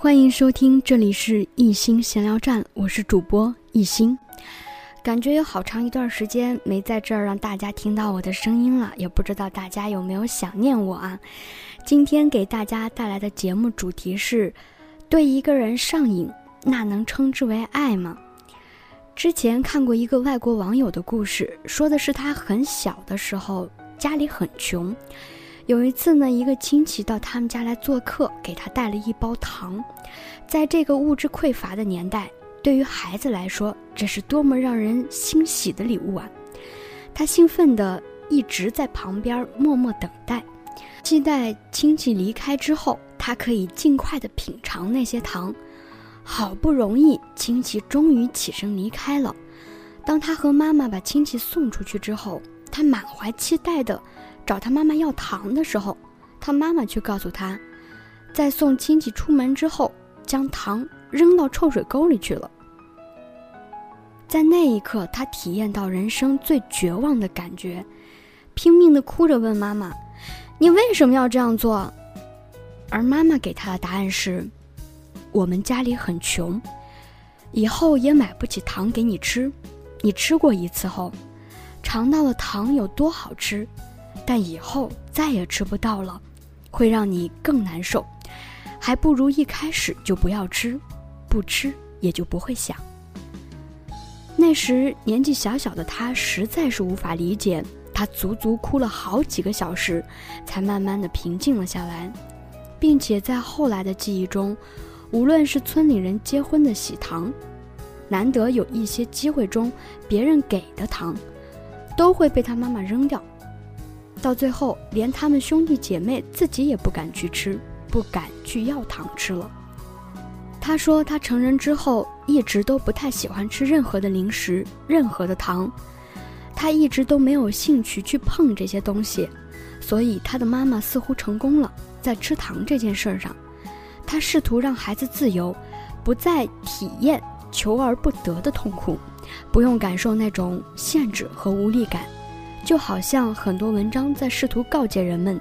[0.00, 4.16] 欢迎收听，这里是一心闲聊站，我是主播一心。
[5.02, 11.18] 感觉有好长一段时间没在这儿让大家听到我的声音了，也不知道大家有没有想念我啊？
[11.84, 14.54] 今天给大家带来的节目主题是：
[15.08, 16.30] 对一个人上瘾，
[16.62, 18.16] 那能称之为爱吗？
[19.16, 23.68] 之前看过一个外国网友的故事，说的是他很小的时候
[23.98, 24.94] 家里很穷。
[25.68, 29.84] 有一次呢，一个亲戚到他们家来做客，给他带了一包糖。
[30.46, 32.30] 在这个物质匮乏的年代，
[32.62, 36.26] 对于孩子来说，这是多么让人欣喜的礼物啊！
[37.12, 40.42] 他兴奋地一直在旁边默默等待，
[41.02, 45.54] 期待亲戚离开之后，他可以尽快地品尝那些糖。
[46.22, 49.36] 好不容易，亲戚终于起身离开了。
[50.06, 52.40] 当他和妈妈把亲戚送出去之后，
[52.72, 54.00] 他满怀期待地。
[54.48, 55.94] 找他妈妈要糖的时候，
[56.40, 57.60] 他妈妈却告诉他，
[58.32, 59.92] 在送亲戚出门之后，
[60.24, 62.50] 将糖扔到臭水沟里去了。
[64.26, 67.84] 在那一刻，他体验到人生最绝望的感觉，
[68.54, 69.92] 拼命的哭着问妈妈
[70.56, 71.92] ：“你为什么要这样做？”
[72.88, 74.48] 而妈妈给他的答案是
[75.30, 76.58] ：“我们家里很穷，
[77.52, 79.52] 以后也买不起糖给你吃。
[80.00, 81.12] 你吃过一次后，
[81.82, 83.68] 尝到了糖有多好吃。”
[84.28, 86.20] 但以后再也吃不到了，
[86.70, 88.04] 会让你更难受，
[88.78, 90.78] 还不如一开始就不要吃，
[91.30, 92.76] 不吃也就不会想。
[94.36, 100.04] 那时年纪小小的他实在是无法理解，他足足哭了好几个小时，
[100.44, 102.12] 才慢慢的平静了下来，
[102.78, 104.54] 并且在后来的记忆中，
[105.10, 107.32] 无论是村里人结婚的喜糖，
[108.10, 109.72] 难得有一些机会中
[110.06, 111.16] 别人给的糖，
[111.96, 113.22] 都会被他妈妈扔掉。
[114.18, 119.50] 到最后，连他们兄弟姐妹自己也不敢去吃，不敢去要糖吃了。
[120.60, 125.70] 他说，他成人之后一直都不太喜欢吃任何的零食，任何的糖，
[126.54, 129.28] 他一直都没有兴趣去碰这些东西。
[129.80, 131.72] 所以，他的妈妈似乎成功了，
[132.02, 133.34] 在吃糖这件事上，
[134.04, 135.54] 他试图让孩子自由，
[136.04, 138.98] 不再体验求而不得的痛苦，
[139.50, 142.02] 不用感受那种限制和无力感。
[142.68, 145.40] 就好像很多文章在试图告诫人们，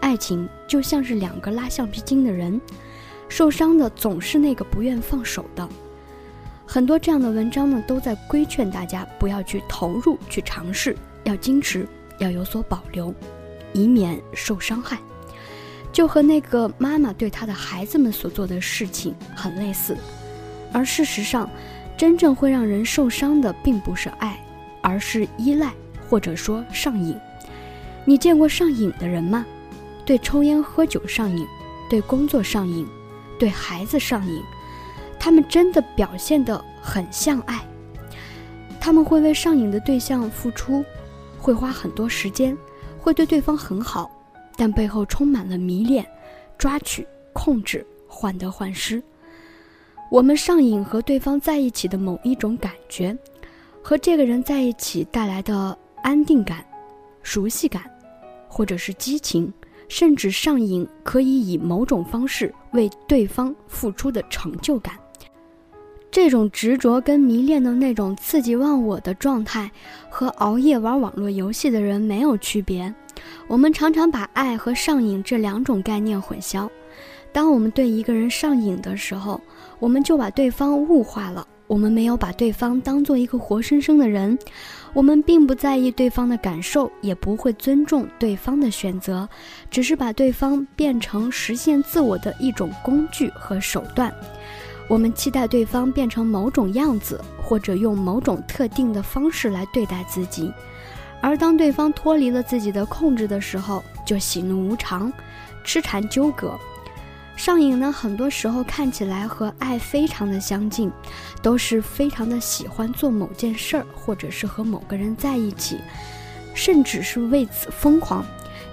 [0.00, 2.60] 爱情就像是两个拉橡皮筋的人，
[3.28, 5.68] 受伤的总是那个不愿放手的。
[6.66, 11.86] 很多这样的文章呢，都在规劝大家不要去投入、去尝试，要矜持，
[12.18, 13.14] 要有所保留，
[13.72, 14.98] 以免受伤害。
[15.92, 19.96] 就和那个妈妈对她的孩子们所做的事情很类似。
[20.72, 21.48] 而事实上，
[21.96, 24.44] 真正会让人受伤的，并不是爱，
[24.82, 25.72] 而是依赖。
[26.14, 27.18] 或者说上瘾，
[28.04, 29.44] 你见过上瘾的人吗？
[30.06, 31.44] 对抽烟喝酒上瘾，
[31.90, 32.86] 对工作上瘾，
[33.36, 34.40] 对孩子上瘾，
[35.18, 37.66] 他们真的表现得很像爱。
[38.80, 40.84] 他们会为上瘾的对象付出，
[41.36, 42.56] 会花很多时间，
[43.00, 44.08] 会对对方很好，
[44.56, 46.06] 但背后充满了迷恋、
[46.56, 49.02] 抓取、控制、患得患失。
[50.12, 53.18] 我们上瘾和对方在一起的某一种感觉，
[53.82, 55.76] 和这个人在一起带来的。
[56.04, 56.62] 安定感、
[57.22, 57.82] 熟悉感，
[58.46, 59.50] 或者是激情，
[59.88, 64.94] 甚至上瘾，可以以某种方式为对方付出的成就感。
[66.10, 69.72] 这种执着跟迷恋的那种刺激忘我的状态，
[70.10, 72.94] 和熬夜玩网络游戏的人没有区别。
[73.48, 76.68] 我们常常把爱和上瘾这两种概念混淆。
[77.32, 79.40] 当我们对一个人上瘾的时候，
[79.78, 81.48] 我们就把对方物化了。
[81.66, 84.38] 我们没有把对方当做一个活生生的人，
[84.92, 89.28] 我们并不在意对方的感受，也不会尊重对方的选择，
[89.70, 94.12] 只是把对方变成实现自我的一种工具和手段。
[94.86, 100.52] 我们期待对方变成某种样子，或者用某种特定的方式来对待自己，
[101.22, 105.10] 而当对方脱离了自己的控制的时候，就喜怒无常，
[105.64, 106.54] 痴缠纠葛。
[107.36, 110.90] 上瘾呢，很多时候看起来和爱非常的相近，
[111.42, 115.78] 都是非常的喜欢做某件事儿，或者是和某个人在一起，
[116.54, 118.24] 甚至是为此疯狂。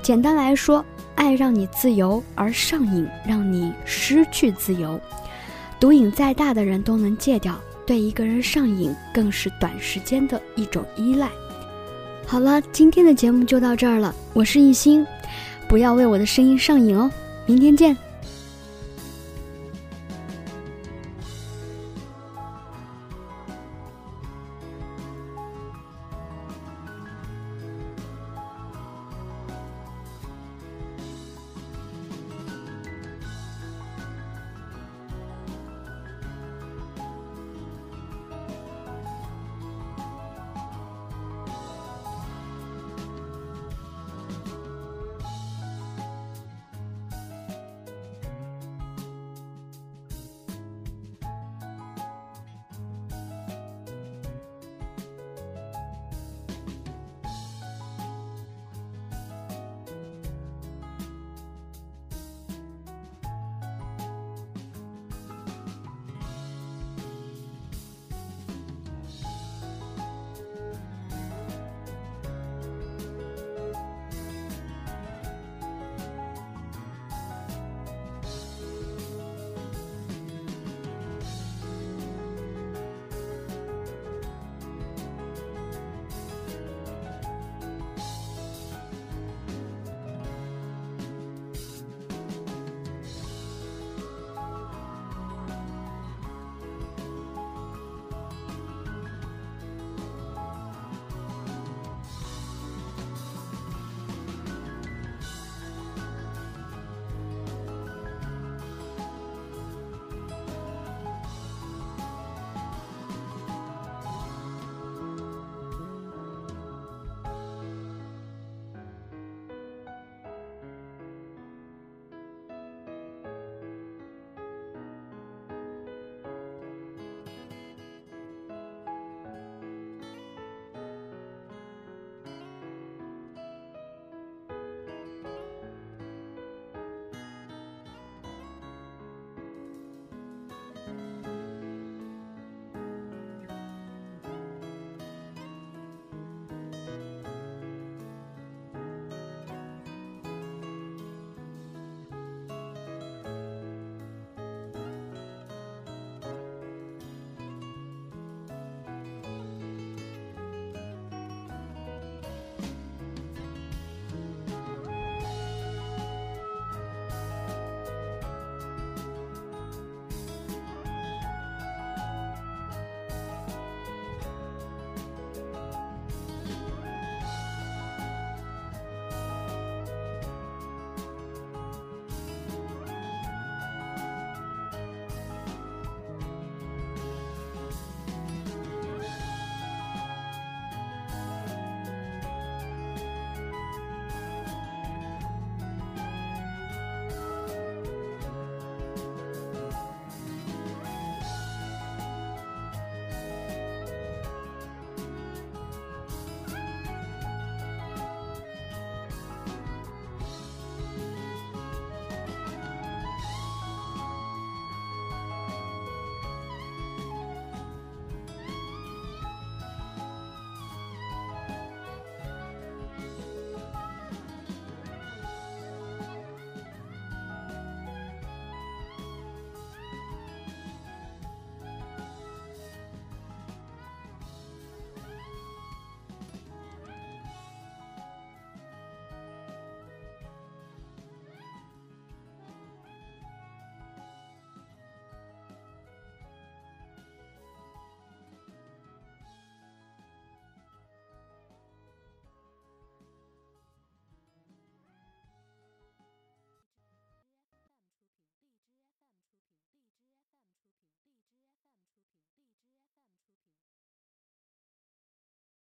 [0.02, 0.86] 简单来说，
[1.16, 5.00] 爱让你自由，而上瘾让你失去自由。
[5.80, 11.28] 毒瘾再大的人都能戒掉，对一个人上瘾更是短时间的一种依赖。
[12.28, 15.06] 好了，今天的节目就到这儿了，我是艺兴，
[15.68, 17.12] 不要为我的声音上瘾哦，
[17.48, 17.98] 明天见。